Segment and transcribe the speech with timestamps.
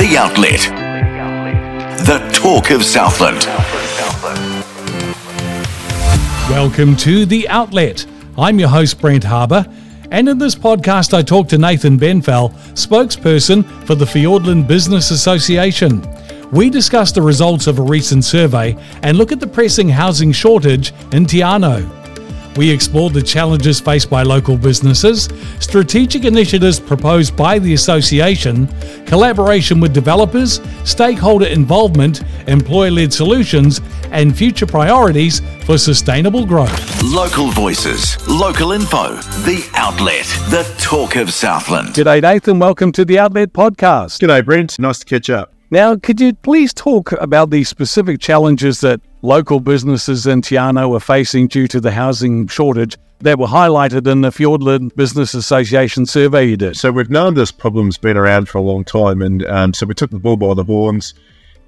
[0.00, 0.60] The Outlet.
[2.06, 3.44] The talk of Southland.
[6.48, 8.06] Welcome to The Outlet.
[8.38, 9.66] I'm your host, Brent Harbour,
[10.10, 16.02] and in this podcast, I talk to Nathan Benfell, spokesperson for the Fiordland Business Association.
[16.50, 20.94] We discuss the results of a recent survey and look at the pressing housing shortage
[21.12, 21.99] in Te Anau.
[22.60, 28.66] We explored the challenges faced by local businesses, strategic initiatives proposed by the association,
[29.06, 37.02] collaboration with developers, stakeholder involvement, employer led solutions, and future priorities for sustainable growth.
[37.02, 39.14] Local voices, local info.
[39.46, 40.26] The Outlet.
[40.50, 41.94] The talk of Southland.
[41.94, 42.58] G'day, Nathan.
[42.58, 44.20] Welcome to the Outlet podcast.
[44.20, 44.78] G'day, Brent.
[44.78, 45.54] Nice to catch up.
[45.72, 50.96] Now, could you please talk about the specific challenges that local businesses in Te Anau
[50.96, 56.06] are facing due to the housing shortage that were highlighted in the Fiordland Business Association
[56.06, 56.76] survey you did?
[56.76, 59.94] So we've known this problem's been around for a long time, and um, so we
[59.94, 61.14] took the bull by the horns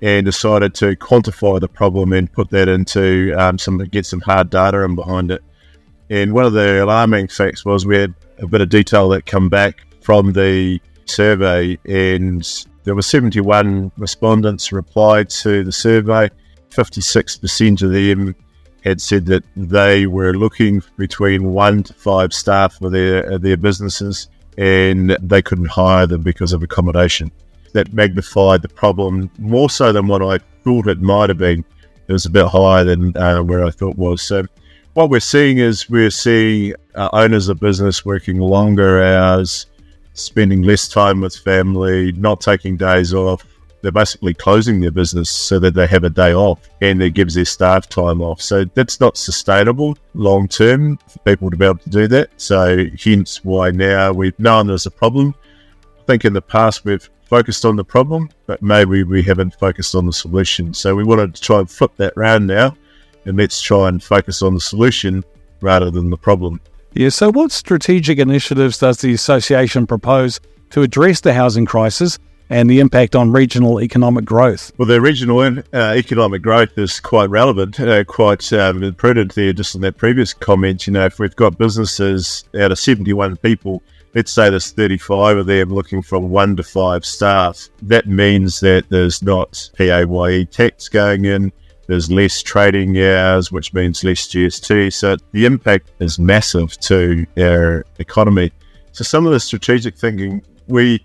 [0.01, 4.51] and decided to quantify the problem and put that into um, some get some hard
[4.51, 5.45] data in behind it.
[6.11, 9.49] And one of the alarming facts was we had a bit of detail that come
[9.49, 12.45] back from the survey, and
[12.85, 16.29] there were 71 respondents replied to the survey.
[16.71, 18.35] 56% of them
[18.83, 24.29] had said that they were looking between one to five staff for their their businesses,
[24.59, 27.31] and they couldn't hire them because of accommodation.
[27.73, 31.65] That magnified the problem more so than what I thought it might have been.
[32.09, 34.21] It was a bit higher than uh, where I thought was.
[34.21, 34.47] So,
[34.95, 39.67] what we're seeing is we're seeing uh, owners of business working longer hours,
[40.15, 43.45] spending less time with family, not taking days off.
[43.81, 47.35] They're basically closing their business so that they have a day off and it gives
[47.35, 48.41] their staff time off.
[48.41, 52.31] So that's not sustainable long term for people to be able to do that.
[52.37, 55.35] So hence why now we've known there's a problem.
[56.01, 59.95] I think in the past we've focused on the problem, but maybe we haven't focused
[59.95, 60.75] on the solution.
[60.75, 62.77] So we wanted to try and flip that round now
[63.25, 65.25] and let's try and focus on the solution
[65.61, 66.61] rather than the problem.
[66.95, 72.19] Yeah, so what strategic initiatives does the association propose to address the housing crisis
[72.51, 74.73] and the impact on regional economic growth?
[74.77, 79.75] Well, the regional uh, economic growth is quite relevant, uh, quite um, prudent there, just
[79.75, 80.87] in that previous comment.
[80.87, 83.83] You know, if we've got businesses out of 71 people,
[84.15, 88.85] let's say there's 35 of them looking from one to five staff, that means that
[88.91, 91.53] there's not PAYE tax going in
[91.87, 94.93] there's less trading hours, which means less GST.
[94.93, 98.53] So the impact is massive to our economy.
[98.93, 101.05] So some of the strategic thinking, we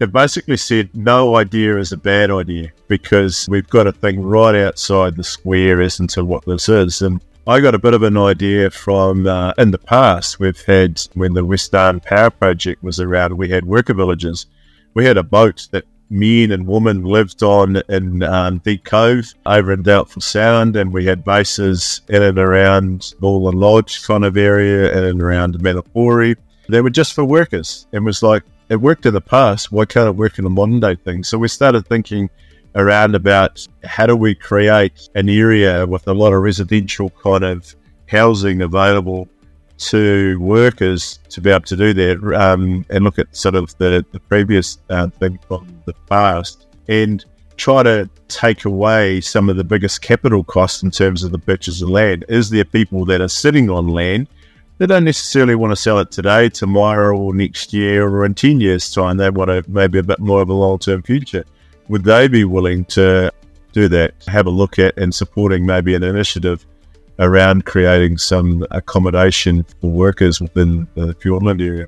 [0.00, 4.54] have basically said no idea is a bad idea because we've got a thing right
[4.54, 7.02] outside the square as to what this is.
[7.02, 10.40] And I got a bit of an idea from uh, in the past.
[10.40, 14.46] We've had when the West Power Project was around, we had worker villages.
[14.94, 19.72] We had a boat that men and women lived on in um, Deep Cove over
[19.72, 25.08] in Doubtful Sound, and we had bases in and around Northern Lodge kind of area
[25.08, 26.36] and around Manapouri.
[26.68, 29.72] They were just for workers, and was like it worked in the past.
[29.72, 31.24] Why can't it work in the modern day thing?
[31.24, 32.30] So we started thinking
[32.76, 37.74] around about how do we create an area with a lot of residential kind of
[38.06, 39.28] housing available
[39.76, 44.04] to workers to be able to do that um, and look at sort of the,
[44.12, 47.24] the previous uh, thing from the past and
[47.56, 51.82] try to take away some of the biggest capital costs in terms of the purchase
[51.82, 52.24] of land.
[52.28, 54.28] Is there people that are sitting on land?
[54.78, 58.60] They don't necessarily want to sell it today, tomorrow, or next year, or in 10
[58.60, 59.16] years' time.
[59.16, 61.44] They want a, maybe a bit more of a long term future.
[61.88, 63.32] Would they be willing to
[63.72, 64.14] do that?
[64.26, 66.66] Have a look at and supporting maybe an initiative
[67.18, 71.86] around creating some accommodation for workers within the Fiordland area.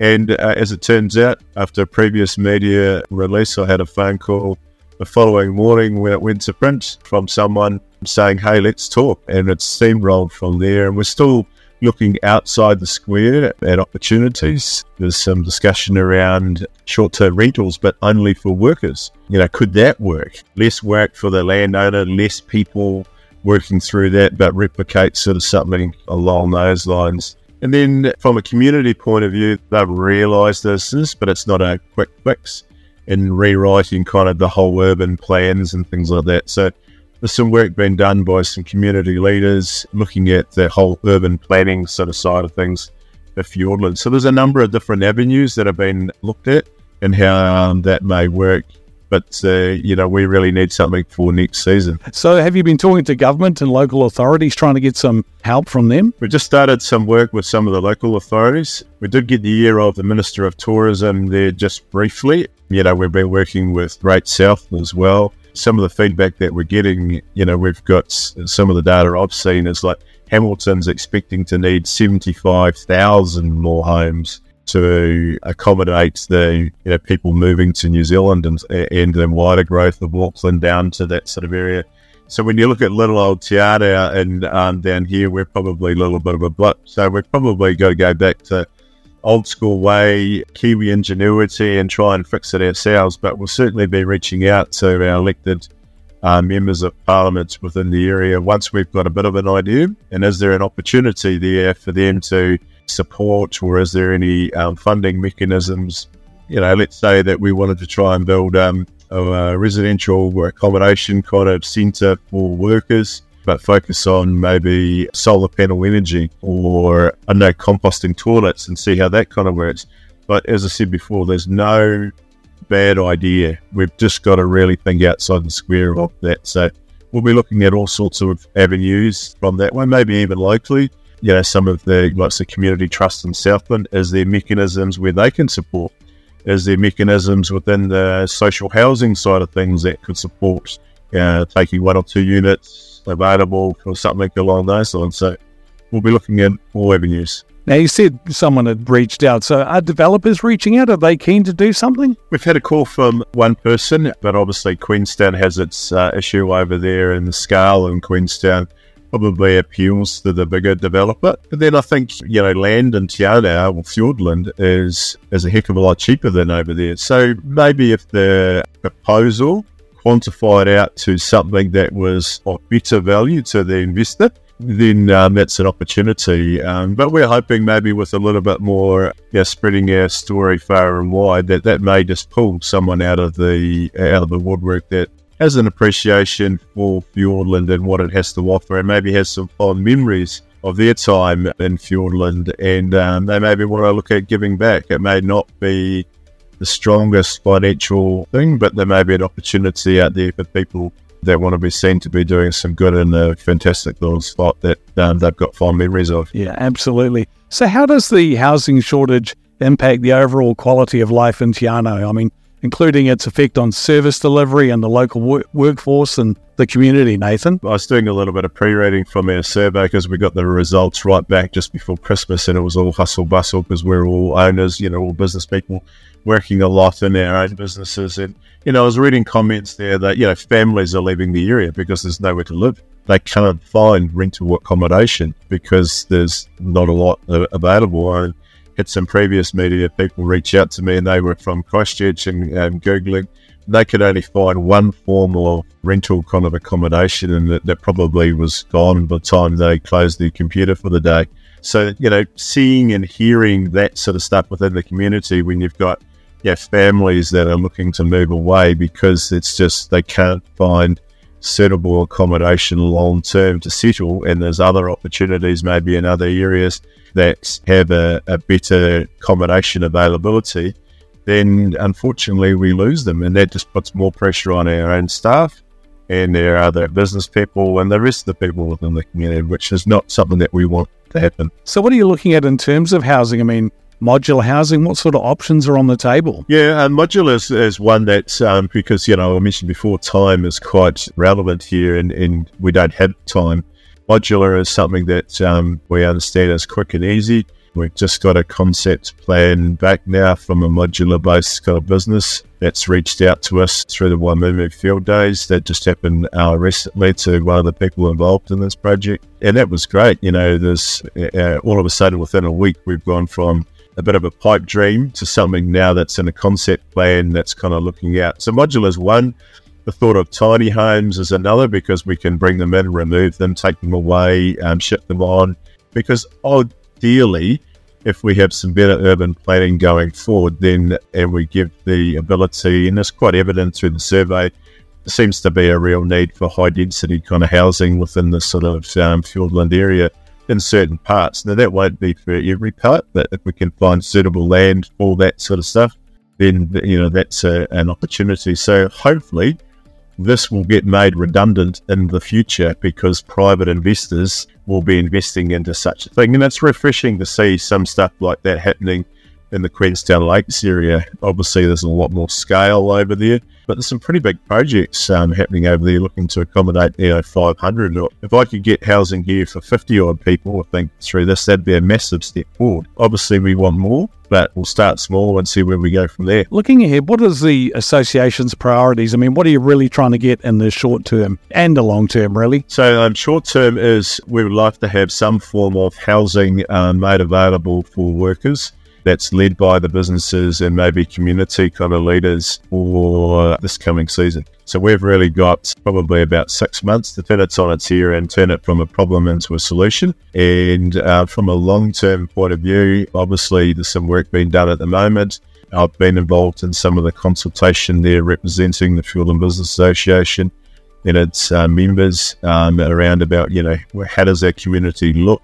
[0.00, 4.18] And uh, as it turns out, after a previous media release, I had a phone
[4.18, 4.58] call
[4.98, 9.22] the following morning when it went to print from someone saying, Hey, let's talk.
[9.28, 10.86] And it steamrolled from there.
[10.86, 11.46] And we're still
[11.80, 14.84] looking outside the square at opportunities.
[14.98, 19.12] There's some discussion around short term rentals, but only for workers.
[19.28, 20.42] You know, could that work?
[20.56, 23.06] Less work for the landowner, less people
[23.44, 27.36] working through that, but replicate sort of something along those lines.
[27.62, 31.80] And then from a community point of view, they've realised this, but it's not a
[31.94, 32.64] quick fix
[33.06, 36.48] in rewriting kind of the whole urban plans and things like that.
[36.48, 36.70] So
[37.20, 41.86] there's some work being done by some community leaders looking at the whole urban planning
[41.86, 42.92] sort of side of things
[43.34, 43.98] for Fiordland.
[43.98, 46.68] So there's a number of different avenues that have been looked at
[47.02, 48.64] and how um, that may work
[49.08, 51.98] but uh, you know we really need something for next season.
[52.12, 55.68] So, have you been talking to government and local authorities trying to get some help
[55.68, 56.14] from them?
[56.20, 58.82] We just started some work with some of the local authorities.
[59.00, 62.48] We did get the ear of the Minister of Tourism there just briefly.
[62.68, 65.32] You know, we've been working with Great South as well.
[65.54, 69.18] Some of the feedback that we're getting, you know, we've got some of the data
[69.18, 69.98] I've seen is like
[70.30, 77.88] Hamilton's expecting to need 75,000 more homes to accommodate the you know, people moving to
[77.88, 81.84] New Zealand and, and the wider growth of Auckland down to that sort of area.
[82.28, 85.96] So when you look at little old Te and um, down here, we're probably a
[85.96, 86.78] little bit of a blip.
[86.84, 88.66] So we've probably got to go back to
[89.24, 93.16] old school way, Kiwi ingenuity, and try and fix it ourselves.
[93.16, 95.66] But we'll certainly be reaching out to our elected
[96.22, 99.88] uh, members of parliament within the area once we've got a bit of an idea.
[100.10, 102.58] And is there an opportunity there for them to
[102.90, 106.08] support, or is there any um, funding mechanisms?
[106.48, 111.22] You know, let's say that we wanted to try and build um, a residential accommodation
[111.22, 117.52] kind of centre for workers, but focus on maybe solar panel energy or I know
[117.52, 119.86] composting toilets and see how that kind of works.
[120.26, 122.10] But as I said before, there's no
[122.68, 123.58] bad idea.
[123.72, 126.46] We've just got to really think outside the square of that.
[126.46, 126.68] So
[127.12, 130.90] we'll be looking at all sorts of avenues from that one, maybe even locally.
[131.20, 135.12] You know, some of the like the community trust in Southland is there mechanisms where
[135.12, 135.92] they can support
[136.44, 140.78] is there mechanisms within the social housing side of things that could support
[141.14, 145.16] uh, taking one or two units available or something along those lines?
[145.16, 145.36] So
[145.90, 147.44] we'll be looking at all avenues.
[147.66, 149.44] Now, you said someone had reached out.
[149.44, 150.88] So, are developers reaching out?
[150.88, 152.16] Are they keen to do something?
[152.30, 156.78] We've had a call from one person, but obviously, Queenstown has its uh, issue over
[156.78, 158.68] there, in the scale in Queenstown
[159.10, 161.36] probably appeals to the bigger developer.
[161.50, 165.68] But then I think, you know, land in Te or Fiordland is, is a heck
[165.68, 166.96] of a lot cheaper than over there.
[166.96, 169.64] So maybe if the proposal
[170.04, 175.60] quantified out to something that was of better value to the investor, then um, that's
[175.60, 176.62] an opportunity.
[176.62, 180.58] Um, but we're hoping maybe with a little bit more you know, spreading our story
[180.58, 184.38] far and wide that that may just pull someone out of the out of the
[184.38, 189.12] woodwork that has an appreciation for Fiordland and what it has to offer, and maybe
[189.12, 193.92] has some fond memories of their time in Fiordland, and um, they maybe want to
[193.92, 194.86] look at giving back.
[194.90, 196.06] It may not be
[196.58, 200.92] the strongest financial thing, but there may be an opportunity out there for people
[201.22, 204.60] that want to be seen to be doing some good in a fantastic little spot
[204.60, 206.32] that um, they've got fond memories of.
[206.34, 207.28] Yeah, absolutely.
[207.48, 212.08] So, how does the housing shortage impact the overall quality of life in Te Anau?
[212.08, 212.30] I mean,
[212.62, 217.60] including its effect on service delivery and the local wor- workforce and the community, Nathan?
[217.62, 220.34] I was doing a little bit of pre reading from our survey because we got
[220.34, 224.06] the results right back just before Christmas and it was all hustle bustle because we're
[224.06, 225.84] all owners, you know, all business people
[226.24, 228.18] working a lot in our own businesses.
[228.18, 228.34] And,
[228.64, 231.72] you know, I was reading comments there that, you know, families are leaving the area
[231.72, 232.82] because there's nowhere to live.
[233.06, 238.14] They can't find rental accommodation because there's not a lot available.
[238.14, 238.34] And,
[238.78, 242.56] had some previous media people reach out to me and they were from Christchurch and
[242.56, 243.26] um, Googling.
[243.66, 248.32] They could only find one form of rental kind of accommodation and that, that probably
[248.32, 251.26] was gone by the time they closed the computer for the day.
[251.60, 255.76] So, you know, seeing and hearing that sort of stuff within the community when you've
[255.76, 256.00] got
[256.44, 261.00] yeah, families that are looking to move away because it's just they can't find
[261.40, 266.80] suitable accommodation long term to settle, and there's other opportunities maybe in other areas
[267.14, 270.74] that have a, a better accommodation availability,
[271.24, 275.62] then unfortunately we lose them, and that just puts more pressure on our own staff
[276.08, 279.72] and our other business people and the rest of the people within the community, which
[279.72, 281.50] is not something that we want to happen.
[281.64, 283.40] So, what are you looking at in terms of housing?
[283.40, 286.44] I mean, modular housing, what sort of options are on the table?
[286.48, 290.44] Yeah, and modular is, is one that, um, because, you know, I mentioned before, time
[290.44, 293.64] is quite relevant here and, and we don't have time.
[294.08, 297.44] Modular is something that um, we understand is quick and easy.
[297.74, 302.42] We've just got a concept plan back now from a modular based kind of business
[302.58, 307.12] that's reached out to us through the Waimumu Field Days that just happened uh, recently
[307.14, 309.24] to one of the people involved in this project.
[309.42, 310.18] And that was great.
[310.22, 311.02] You know, there's
[311.34, 313.64] uh, all of a sudden within a week, we've gone from
[313.98, 317.52] a bit of a pipe dream to something now that's in a concept plan that's
[317.52, 318.40] kind of looking out.
[318.40, 319.34] So modular is one.
[319.84, 323.54] The thought of tiny homes is another because we can bring them in, remove them,
[323.54, 325.56] take them away, um, ship them on.
[325.92, 327.60] Because ideally,
[328.04, 332.86] if we have some better urban planning going forward, then and we give the ability,
[332.86, 336.48] and it's quite evident through the survey, there seems to be a real need for
[336.48, 339.24] high density kind of housing within the sort of um,
[339.72, 340.10] area
[340.48, 341.44] in certain parts.
[341.44, 345.16] Now, that won't be for every part, but if we can find suitable land for
[345.16, 345.96] that sort of stuff,
[346.38, 348.54] then you know that's a, an opportunity.
[348.54, 349.58] So hopefully,
[350.18, 355.74] this will get made redundant in the future because private investors will be investing into
[355.74, 356.34] such a thing.
[356.34, 359.04] And it's refreshing to see some stuff like that happening
[359.52, 361.04] in the Queenstown Lakes area.
[361.22, 365.32] Obviously, there's a lot more scale over there, but there's some pretty big projects um,
[365.32, 367.96] happening over there looking to accommodate, you know, 500.
[368.22, 371.64] If I could get housing here for 50 odd people, I think through this, that'd
[371.64, 372.86] be a massive step forward.
[372.96, 376.44] Obviously, we want more, but we'll start small and see where we go from there.
[376.50, 379.14] Looking ahead, what is the association's priorities?
[379.14, 381.82] I mean, what are you really trying to get in the short term and the
[381.82, 382.64] long term, really?
[382.68, 387.00] So, um, short term is we would like to have some form of housing um,
[387.00, 388.72] made available for workers
[389.08, 394.44] that's led by the businesses and maybe community kind of leaders for this coming season.
[394.66, 398.30] So we've really got probably about six months to turn it on its ear and
[398.30, 400.14] turn it from a problem into a solution.
[400.34, 404.68] And uh, from a long term point of view, obviously there's some work being done
[404.68, 405.40] at the moment.
[405.72, 410.52] I've been involved in some of the consultation there representing the Fiordland Business Association
[411.06, 415.40] and its uh, members um, around about, you know, how does our community look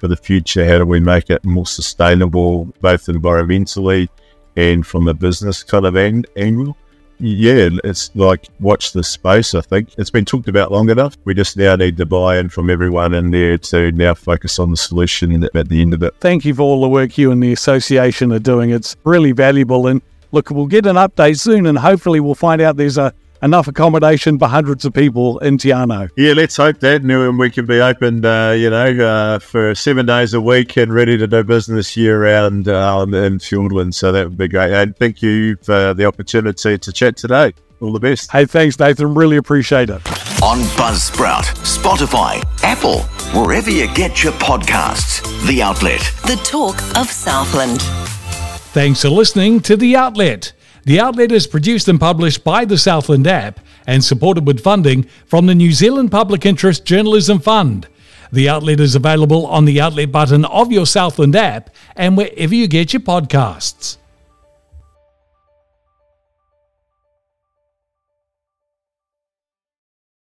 [0.00, 0.66] for the future?
[0.66, 4.08] How do we make it more sustainable, both environmentally
[4.56, 6.76] and from a business kind of angle?
[7.22, 9.54] Yeah, it's like watch the space.
[9.54, 11.18] I think it's been talked about long enough.
[11.24, 14.76] We just now need the buy-in from everyone in there to now focus on the
[14.78, 16.14] solution at the end of it.
[16.20, 18.70] Thank you for all the work you and the association are doing.
[18.70, 19.86] It's really valuable.
[19.86, 20.00] And
[20.32, 24.38] look, we'll get an update soon, and hopefully we'll find out there's a enough accommodation
[24.38, 26.10] for hundreds of people in Te Anau.
[26.16, 27.02] Yeah, let's hope that.
[27.02, 30.92] And we can be open, uh, you know, uh, for seven days a week and
[30.92, 33.94] ready to do business year round uh, in Fiordland.
[33.94, 34.72] So that would be great.
[34.72, 37.54] And thank you for the opportunity to chat today.
[37.80, 38.30] All the best.
[38.30, 39.14] Hey, thanks, Nathan.
[39.14, 40.06] Really appreciate it.
[40.42, 43.00] On Buzzsprout, Spotify, Apple,
[43.38, 45.22] wherever you get your podcasts.
[45.46, 46.00] The Outlet.
[46.26, 47.80] The talk of Southland.
[48.72, 50.52] Thanks for listening to The Outlet.
[50.84, 55.46] The outlet is produced and published by the Southland app and supported with funding from
[55.46, 57.86] the New Zealand Public Interest Journalism Fund.
[58.32, 62.68] The outlet is available on the outlet button of your Southland app and wherever you
[62.68, 63.98] get your podcasts.